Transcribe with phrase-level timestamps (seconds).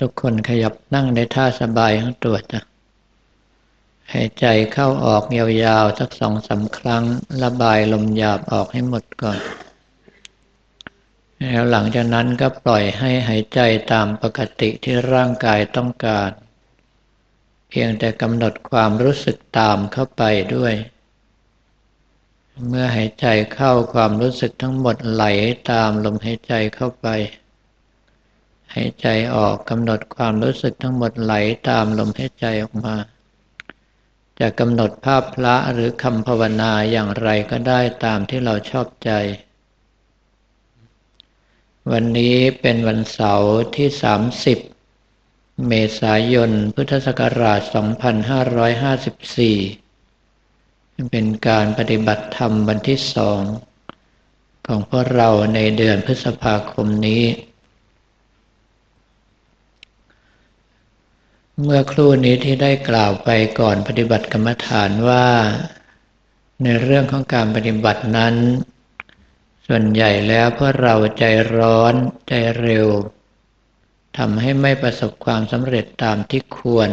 [0.00, 2.60] ทุกคนขยับนั่งในท่าสบายของตัวจ้ะ
[4.12, 7.04] หายใจเข้าออกยาวๆ สักสองสาครั้ง
[7.42, 9.38] ระบายลมหยาบออกให้หมดก่อน
[11.40, 13.60] แล้วหลังจากนั้นก็ปล่อยให้หายใจ
[13.92, 16.30] ตามปกติที่ร่างกายต้องการ
[17.68, 20.22] เพียงแต่กำหนดความรู้สึกตามเข้าไป
[20.56, 20.74] ด้วย
[22.68, 25.24] เมื่อหายใจเข้าความรู้สึกทั้งหมดไหล
[25.70, 27.06] ตามลมหายใจเข้าไป
[28.76, 31.34] หายใจออกกำหนดความรู้สึกทั้งหมดไหล
[31.68, 32.96] ตามลมหายใจออกมา
[34.40, 39.10] จะกำหนดภาพพระหรือคำภาวนาอย่างไรก็ได้ตามที่เราชอบใจ
[41.92, 43.88] วันนี้เป็นวันเสาร์ที่
[44.74, 47.70] 30 เมษายน พุทธศักราช 2554
[51.12, 53.40] เป็นการปฏิบัติธรรมวันที่สอง
[54.66, 57.22] ของพวกเราในเดือนพฤษภาคมนี้
[61.62, 65.26] เมื่อครู่นี้ที่ได้กล่าวไปก่อนปฏิบัติกรรมฐานว่า
[66.62, 68.34] ในเรื่องของการปฏิบัตินั้น
[69.66, 71.24] ส่วนใหญ่แล้วเพราะเราใจ
[71.56, 71.94] ร้อน
[72.28, 72.88] ใจเร็ว
[74.18, 76.90] ทำให้ไม่ประสบความสำเร็จตามที่ควร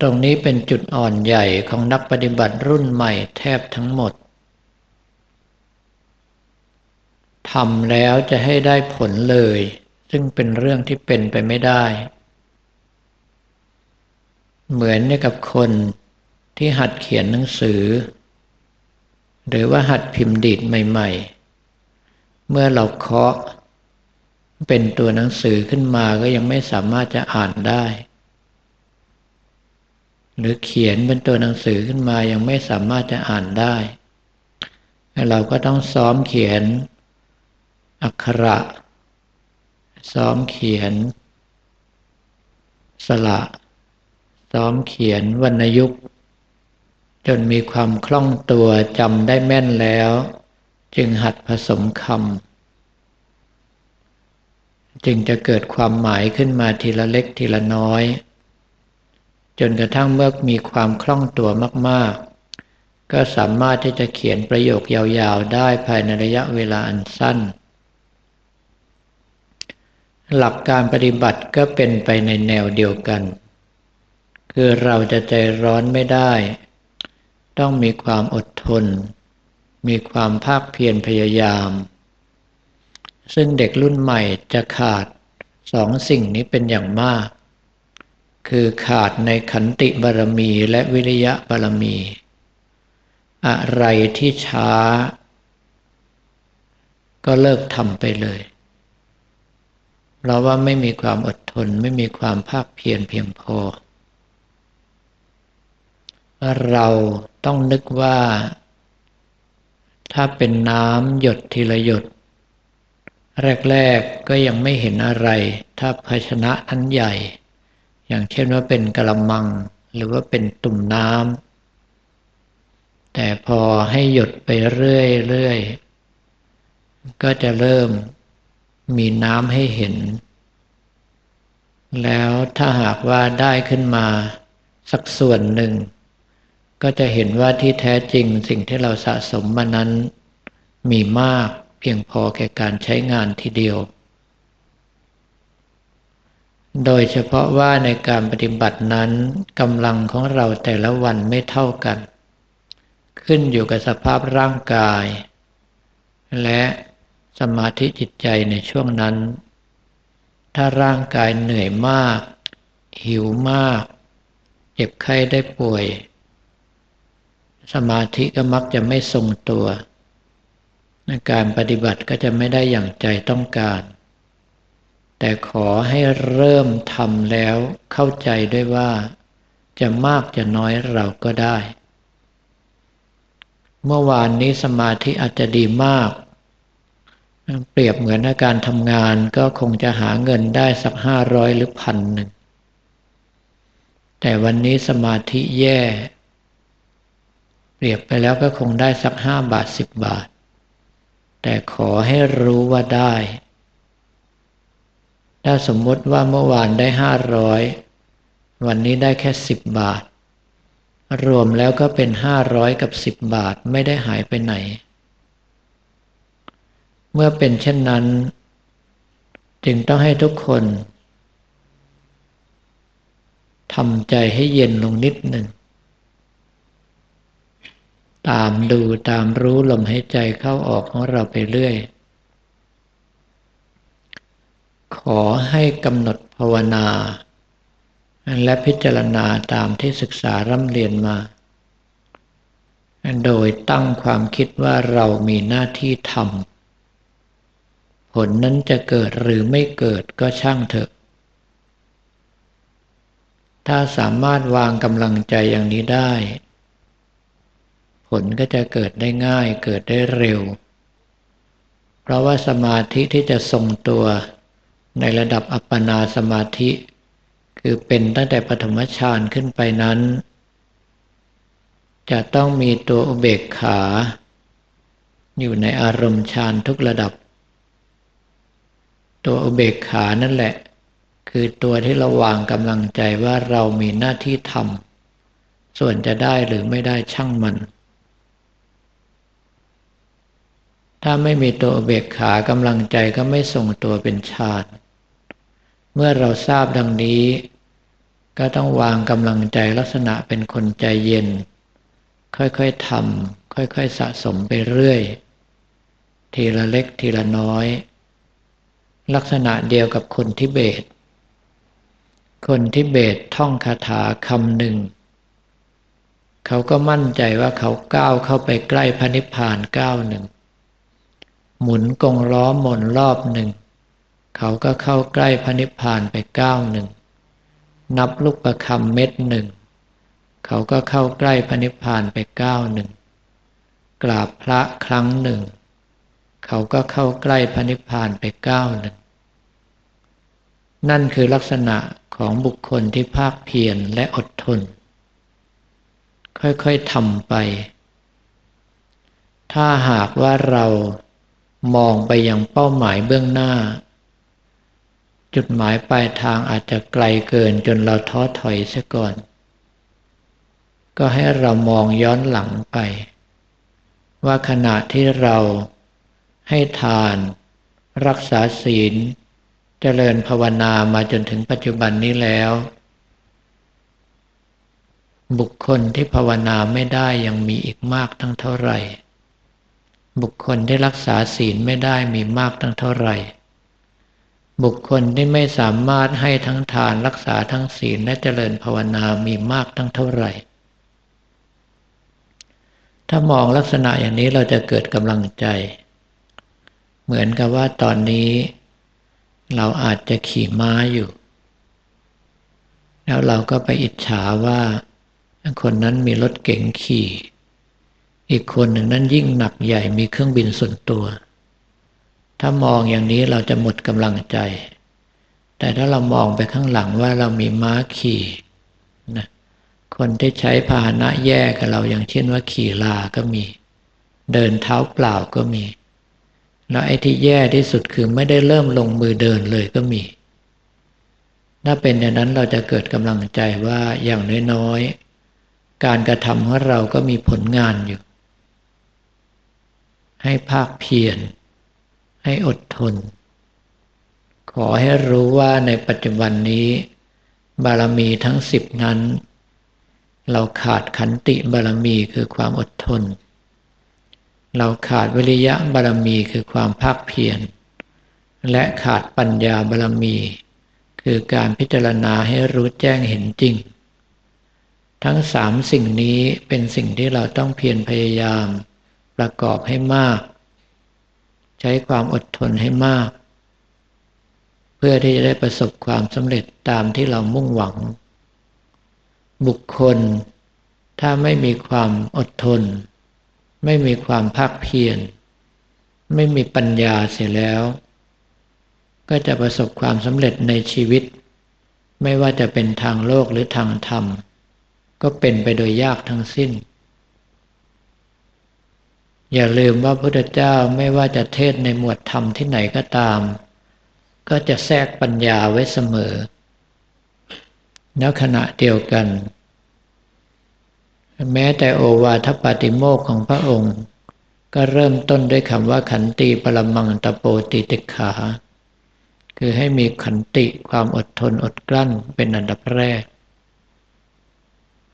[0.00, 4.12] ตรงนี้เป็นจุดอ่อนใหญ่ของนักปฏิบัติรุ่นใหม่แทบทั้งหมด
[7.52, 9.60] ทำแล้วจะให้ได้ผลเลย
[10.16, 11.84] ซึ่งเป็นเรื่องที่เป็นไปไม่ได้
[14.72, 15.70] เหมือนกับคน
[16.58, 17.82] ที่หัดเขียนหนังสือ
[19.48, 21.08] หรือว่าหัดพิมพ์ดีดใหม่
[21.80, 23.34] ๆ เมื่อเราเคาะ
[24.68, 27.84] เป็นตัวหนังสือขึ้นมาก็ยังไม่สามารถจะอ่านได้
[30.38, 33.76] หรือเขียนเป็นตัวหนังสือขึ้นมายังไม่สามารถจะอ่านได้
[35.30, 36.62] เราก็ต้องซ้อมเขียน
[38.02, 38.58] อักขระ
[40.12, 40.94] ซ้อมเขียน
[43.06, 43.40] สละ
[44.52, 45.98] ซ้อมเขียนวรรณยุกต์
[47.26, 50.10] จนมีความคล่องตัวจำได้แม่นแล้ว
[50.96, 52.16] จึงหัดผสมคำ
[55.06, 58.02] จึงจะเกิดความหมายขึ้นมาทีละเล็กทีละน้อย
[59.60, 61.50] จนกระทั่งเมื่อมีความคล่องตัว
[61.88, 67.38] มากๆ ก็สามารถที่จะเขียนประโยคยาวๆ ได้ภายในระยะเวลาอันสั้น
[70.36, 73.22] หลักการปฏิบัติก็เป็นไปในแนวเดียวกัน
[74.52, 76.32] คือเราจะใจร้อนไม่ได้
[77.58, 78.84] ต้องมีความอดทน
[79.88, 81.70] มีความภาคเพียรพยายาม
[83.34, 84.20] ซึ่งเด็กรุ่นใหม่
[84.52, 85.06] จะขาด
[85.72, 87.26] สองสิ่งนี้เป็นอย่างมาก
[88.48, 91.96] คือขาดในขันติบารมีและวิริยะบารมี
[93.46, 93.84] อะไร
[94.18, 94.72] ที่ช้า
[97.24, 98.40] ก็เลิกทำไปเลย
[100.24, 103.58] เพราะว่าไม่มีความอดทนไม่มีความภาคเพียรเพียงพอ
[106.70, 106.86] เรา
[107.44, 108.18] ต้องนึกว่า
[110.12, 112.04] ถ้าเป็นน้ำหยดทีละหยด
[113.70, 115.28] แรกๆก็ยังไม่เห็นอะไร
[115.78, 117.12] ถ้าภาชนะทั้นใหญ่
[118.08, 119.46] อย่างเช่นว่าเป็นกระมัง
[119.94, 127.90] หรือว่าเป็นตุ่มน้ำแต่พอให้หยดไปเรื่อยๆก็จะเริ่ม
[128.96, 129.94] มีน้ำให้เห็น
[132.02, 134.06] แล้วถ้าหากว่าได้ขึ้นมา
[134.90, 135.72] สักส่วนหนึ่ง
[136.82, 139.90] ก็จะเห็นว่าที่แท้จริงสิ่งที่เราสะสมมานั้น
[140.90, 143.78] มีมากเพียงพอแก่การใช้งานทีเดียว
[146.84, 149.10] โดยเฉพาะว่าในการปฏิบัตินั้น
[149.60, 151.98] กำลังของเราแต่ละวันไม่เท่ากัน
[153.24, 155.04] ขึ้นอยู่กับสภาพร่างกาย
[156.42, 156.62] และ
[157.40, 159.16] สมาธิจิตใจในช่วงนั้น
[160.54, 162.20] ถ้าร่างกายเหนื่อยมาก
[163.04, 163.82] หิวมาก
[164.74, 165.84] เจ็บไข้ได้ป่วย
[167.74, 169.66] สมาธิก็มักจะไม่ทรงตัว
[171.30, 173.82] การปฏิบัติก็จะไม่ได้อย่างใจต้องการ
[175.18, 177.56] แต่ขอให้เริ่มทำแล้ว
[177.92, 178.90] เข้าใจด้วยว่า
[179.80, 181.56] จะมากจะน้อยเราก็ได้
[183.84, 186.10] เมื่อวานนี้สมาธิอาจจะดีมาก
[187.70, 192.28] เปรียบเหมือนอาการทำงานก็คงจะหาเงินได้สักห้าร้อยหรือพันหนึ่ง
[194.20, 195.80] แต่วันนี้สมาธิแย่
[197.76, 200.26] เปรียบไปแล้วก็คงได้สักห้าบาทสิบบาท
[201.42, 203.14] แต่ขอให้รู้ว่าได้
[205.44, 207.62] ถ้าสมมติว่าเมื่อวานได้ห้าร้อย
[208.66, 210.02] วันนี้ได้แค่สิบบาท
[211.26, 214.54] รวมแล้วก็เป็นห้าร้อยกับสิบบาทไม่ได้หายไปไหน
[217.14, 218.04] เมื่อเป็นเช่นนั้น
[219.64, 220.64] จึงต้องให้ทุกคน
[223.74, 225.46] ทำใจให้เย็นลงนิดหนึ่ง
[228.28, 228.80] ตามดู
[229.10, 231.76] ตามรู้ลมหายใจเข้าออกของเราไปเรื่อย
[234.98, 235.20] ขอ
[235.50, 236.86] ให้กำหนดภาวนา
[238.44, 241.16] และพิจารณาตามที่ศึกษาร่ำเรียนมา
[243.24, 246.53] โดยตั้งความคิดว่าเรามีหน้าที่ทำ
[248.14, 250.88] ผลนั้นจะเกิดหรือไม่เกิดก็ช่างเถอะ
[253.66, 256.12] ถ้าสามารถวางกำลังใจอย่างนี้ได้
[258.08, 260.40] ผลก็จะเกิดได้ง่ายเกิดได้เร็ว
[262.02, 264.04] เพราะว่าสมาธิที่จะทรงตัว
[265.00, 266.70] ในระดับอัปปนาสมาธิ
[267.60, 269.98] คือเป็นตั้งแต่ปฐมฌานขึ้นไปนั้น
[272.10, 273.80] จะต้องมีตัวอุเบกขา
[275.40, 277.12] อยู่ในอารมณ์ฌานทุกระดับ
[279.26, 280.54] ตัวอุเบกขานั่นแหละ
[281.30, 287.56] คือตัวที่เราวางกำลังใจว่าเรามีหน้าที่ทำส่วนจะได้หรือไม่ได้ช่างมัน
[291.02, 294.64] ถ้าไม่มีตัวอเบกขากำลังใจก็ไม่ส่งตัวเป็นฌาน
[295.94, 297.22] เมื่อเราทราบดังนี้
[298.38, 301.28] ก็ต้องวางกำลังใจลักษณะเป็นคนใจเย็น
[302.36, 305.00] ค่อยๆทำค่อยๆสะสมไปเรื่อย
[306.34, 307.66] ทีละเล็กทีละน้อย
[309.14, 310.82] ลักษณะเดียวกับคนทิเบต
[312.48, 314.76] คนที่เบตท่องคาถาคำหนึ่ง
[316.46, 320.24] เขาก็มั่นใจว่าเขาก้าวเข้าไปใกล้พระนิพพานก้าวหนึ่ง
[321.62, 323.48] หมุนกงล้อหมุนรอบหนึ่ง
[324.36, 326.86] เขาก็เข้าใกล้พระนิพพานไปก้าวหนึ่ง
[327.98, 329.46] นับลูกประคำเม็ดหนึ่ง
[330.46, 332.88] เขาก็เข้าใกล้พระนิพพานไปก้าวหนึ่ง
[334.02, 335.40] กราบพระครั้งหนึ่ง
[336.46, 338.94] เขาก็เข้าใกล้พระนิพพานไปก้าวหนึ่ง
[340.90, 341.76] นั่นคือลักษณะ
[342.16, 344.60] ของบุคคลที่ภาคเพียรและอดทน
[346.40, 347.34] ค่อยๆทำไป
[349.52, 350.66] ถ้าหากว่าเรา
[351.76, 353.52] มองไปยังเป้าหมายเบื้องหน้า
[355.34, 359.14] จุดหมายปลายทางอาจจะไกลเกินจนเราท้อถอยซะก่อน
[360.98, 362.78] ก็ให้เรามองย้อนหลังไป
[364.26, 365.36] ว่าขณะที่เรา
[366.48, 367.16] ให้ทาน
[368.06, 368.94] รักษาศีล
[369.80, 372.52] เจริญภาวนามาจนถึงปัจจุบันนี้แล้ว
[375.38, 378.78] บุคคลที่ภาวนาไม่ได้ยังมีอีกมากทั้งเท่าไหร่
[380.22, 383.16] บุคคลที่รักษาศีลไม่ได้มีมากทั้งเท่าไหร่
[384.64, 390.30] บุคคลที่ไม่สามารถให้ทั้งทานรักษาทั้งศีลและเจริญภาวนามีมากทั้งเท่าไหร่
[393.08, 395.46] ถ้ามองลักษณะอย่างนี้เราจะเกิดกำลังใจ
[397.04, 398.30] เหมือนกับว่าตอนนี้
[399.56, 401.08] เราอาจจะขี่ม้าอยู่
[403.04, 404.60] แล้วเราก็ไปอิจฉาว่า
[405.62, 407.08] คนนั้นมีรถเก๋งขี่
[408.30, 411.04] อีกคนหนึ่งนั้นยิ่งหนักใหญ่มีเครื่องบินส่วนตัว
[412.40, 414.38] ถ้ามองอย่างนี้เราจะหมดกำลังใจ
[415.58, 418.22] แต่ถ้าเรามองไปข้างหลังว่าเรามีม้าขี่
[419.16, 419.26] นะ
[419.96, 423.44] คนที่ใช้พาหนะแย่กับเราอย่างเช่นว่าขี่ลาก็มี
[424.32, 425.64] เดินเท้าเปล่าก็มี
[426.70, 430.02] แล้วไอ้ที่แย่ที่สุดคือไม่ได้เริ่มลงมือเดินเลยก็มี
[431.64, 438.00] ถ้าเป็นอย่างนั้นเราจะเกิดกำลังใจว่าอย่างน้อยๆ การกระทำของเราก็มีผลงานอยู่
[440.22, 441.18] ให้ภาคเพียร
[442.24, 442.94] ให้อดทน
[444.52, 446.66] ขอให้รู้ว่าในปัจจุบันนี้
[447.64, 448.98] บารมีทั้งสิบนั้น
[450.32, 453.02] เราขาดขันติบารมีคือความอดทน
[454.56, 457.38] เราขาดวิริยะบารมีคือความภาคเพียร
[458.50, 460.16] และขาดปัญญาบารมี
[461.02, 463.54] คือการพิจารณาให้รู้แจ้งเห็นจริง
[465.04, 466.18] ทั้งสามสิ่งนี้
[466.48, 468.46] เป็นสิ่งที่เราต้องเพียรพยายาม
[469.16, 470.20] ประกอบให้มาก
[471.60, 473.08] ใช้ความอดทนให้มาก
[474.76, 477.76] เพื่อที่จะได้ประสบความสำเร็จตามที่เรามุ่งหวัง
[479.46, 479.98] บุคคล
[481.00, 482.60] ถ้าไม่มีความอดทน
[483.64, 484.98] ไม่มีความภาคเพียร
[486.14, 487.62] ไม่มีปัญญาเสียแล้ว
[489.08, 491.02] ก็จะประสบความสำเร็จในชีวิต
[492.02, 494.04] ไม่ว่าจะเป็นทางโลกหรือทางธรรม
[495.02, 496.50] ก็เป็นไปโดยยากทั้งสิ้น
[499.34, 503.20] อย่าลืมว่าพระพุทธเจ้าไม่ว่าจะเทศในหมวดธรรมที่ไหนก็ตาม
[504.28, 506.12] ก็จะแทรกปัญญาไว้เสมอ
[507.98, 509.06] แล้วขณะเดียวกัน
[511.32, 513.74] แม้แต่โอวาทปาติโมกของพระองค์
[514.54, 518.12] ก็เริ่มต้นด้วยคำว่าขันติปรมังตโปติติขา
[519.38, 523.02] คือให้มีขันติความอดทนอดกลั้นเป็นอันดับแรก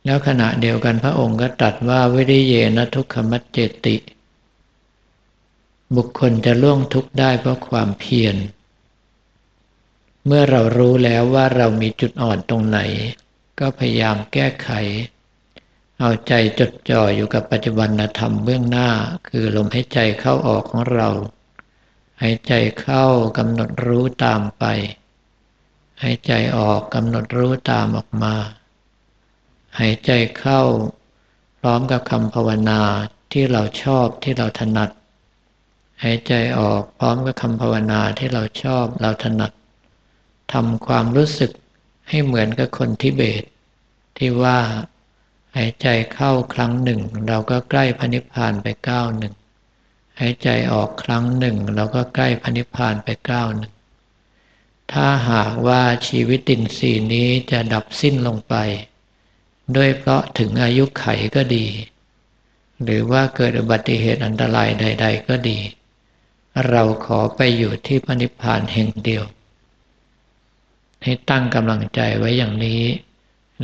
[0.04, 3.96] แล้วขณะเดียวกันพระองค์ก็ตรัสว่าวิริเยนะทุกขมัจเจติ
[5.96, 8.36] บุคคลจะล่วงทุกข์ได้เพราะความเพียร
[10.26, 12.78] เมื่อเรารู้แล้วว่าเรามีจุดอ่อนตรงไหน
[13.60, 14.70] ก็พยายามแก้ไข
[16.02, 17.88] เอาใจจดจ่ออยู่กับปัจจุบัน
[18.18, 18.88] ธรรมเบื้องหน้า
[19.28, 21.08] คือลมหายใจเข้าออกของเรา
[22.22, 23.04] หายใจเข้า
[23.38, 24.64] กำหนดรู้ตามไป
[26.02, 28.34] หายใจออกกำหนดรู้ตามออกมา
[29.78, 30.62] หายใจเข้า
[31.60, 32.80] พร้อมกับคำภาวนา
[33.32, 34.90] ที่เราชอบที่เราถนัด
[36.02, 39.52] หายใจออกพร้อมกับคำภาวนาที่เราชอบเราถนัด
[40.52, 41.50] ทำความรู้สึก
[42.08, 43.42] ให้เหมือนกับคนทิเบต
[44.16, 44.58] ที่ว่า
[45.56, 49.34] หายใจเข้าครั้งหนึ่ง เราก็ใกล้พระนิพพานไปก้าวหนึ่ง
[50.20, 53.72] หายใจออกครั้งหนึ่ง เราก็ใกล้พระนิพพานไปก้าวหนึ่ง
[54.92, 58.54] ถ้าหากว่าชีวิตตินสีนี้จะดับสิ้นลงไป
[59.76, 61.66] ด้วยเพราะถึงอายุไขก็ดี
[62.82, 65.58] หรือว่าเกิดอุบัติเหตุอันตรายใด ๆ ก็ดี
[66.68, 69.24] เราขอไปอยู่ที่พระนิพพานแห่งเดียว
[71.02, 72.82] ให้ตั้งกำลังใจไว้อย่างนี้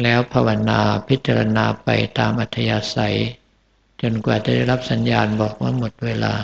[0.02, 1.88] แล้วภาวนาพิจารณาไป
[2.18, 3.16] ตามอัธยาศัย
[4.02, 6.34] จนกว่าจะได้รับสัญญาณบอกว่าหมดเวลา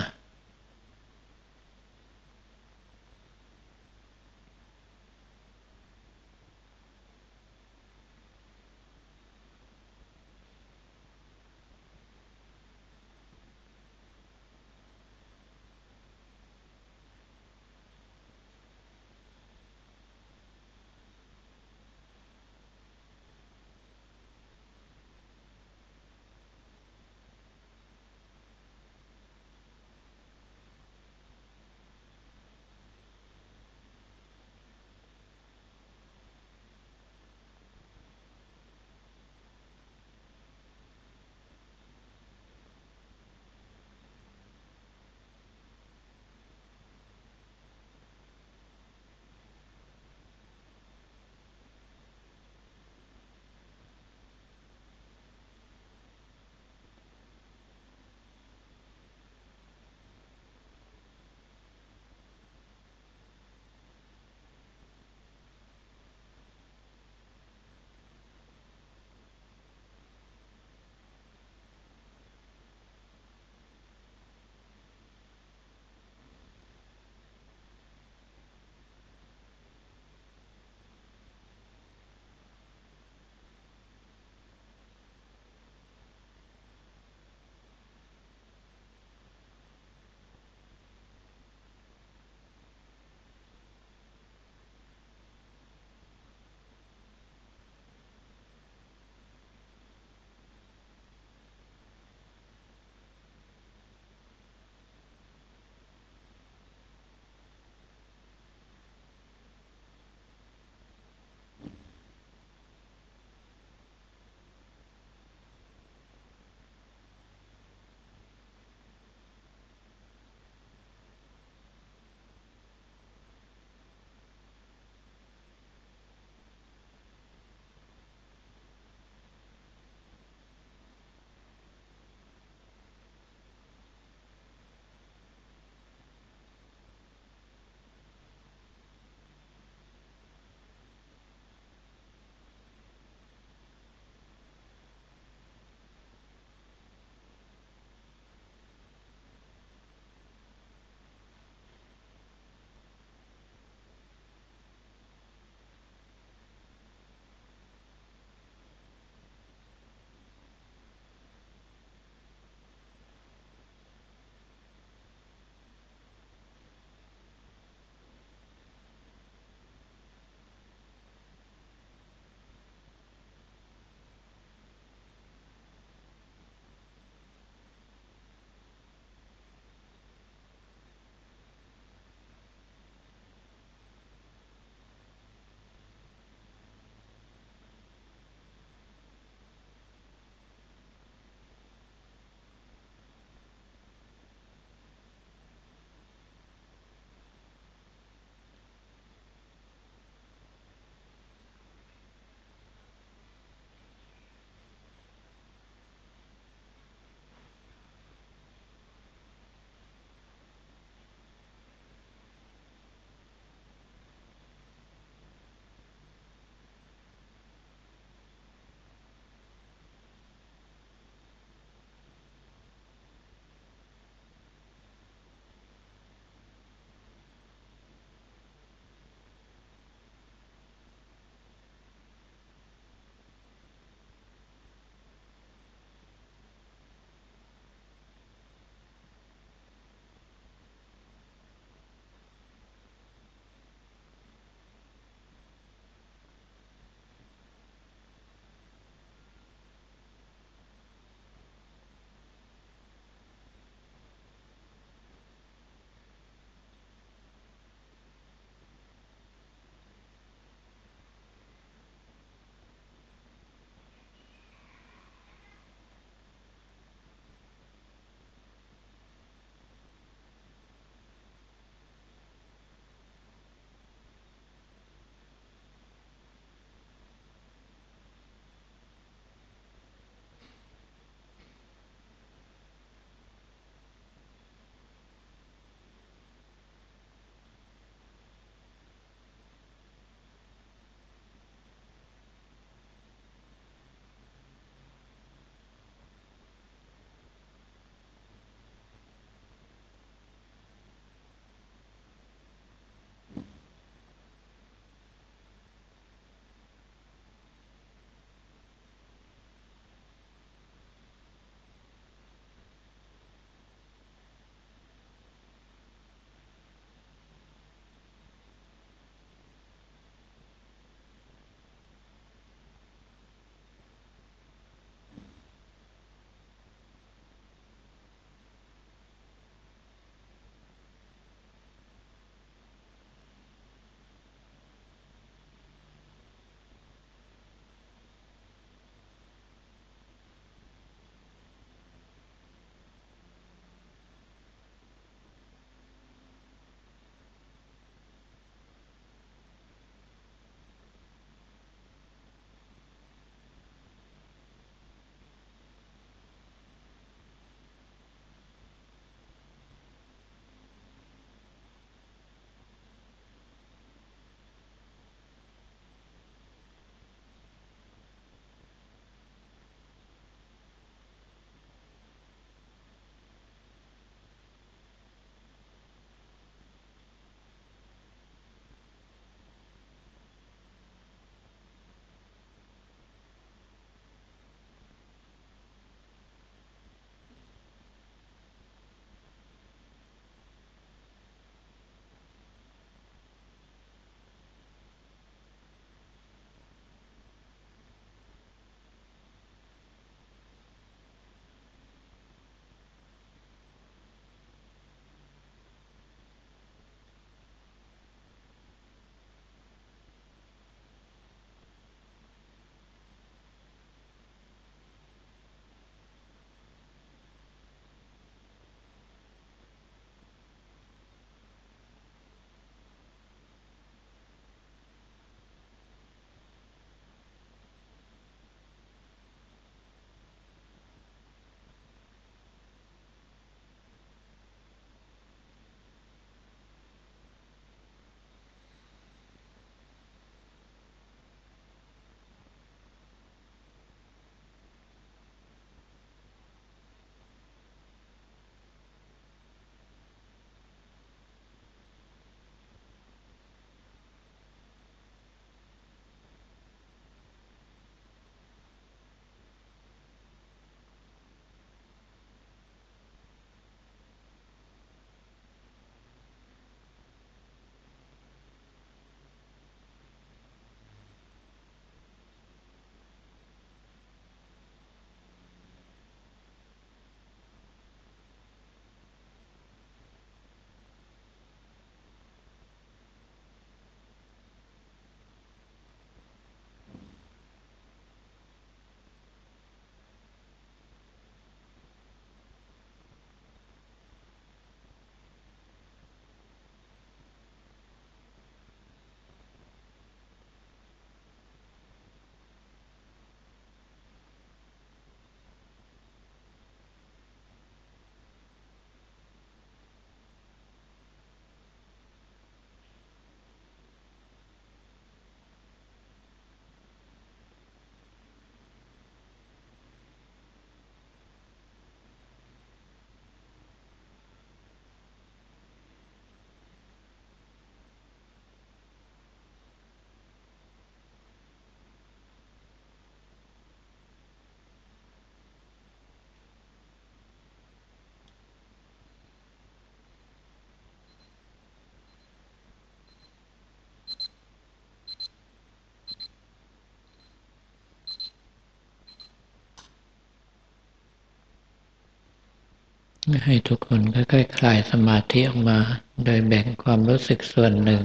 [553.44, 555.78] ให้ทุกคนค่อยๆคคลายสมาธิออกมา
[556.24, 558.02] โดยแบ่งความรู้สึกส่วนหนึ่ง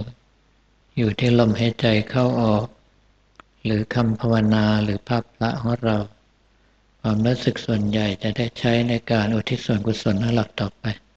[0.98, 2.66] อยู่ที่ลมหายใจเข้าออก
[3.66, 5.98] หรือคำภาวนาหรือภาพพระของเรา
[7.02, 10.86] ความรู้สึกส่วนใหญ่จะได้ใช้ในการอุทิศส่วนกุศลให้หลับต่อไป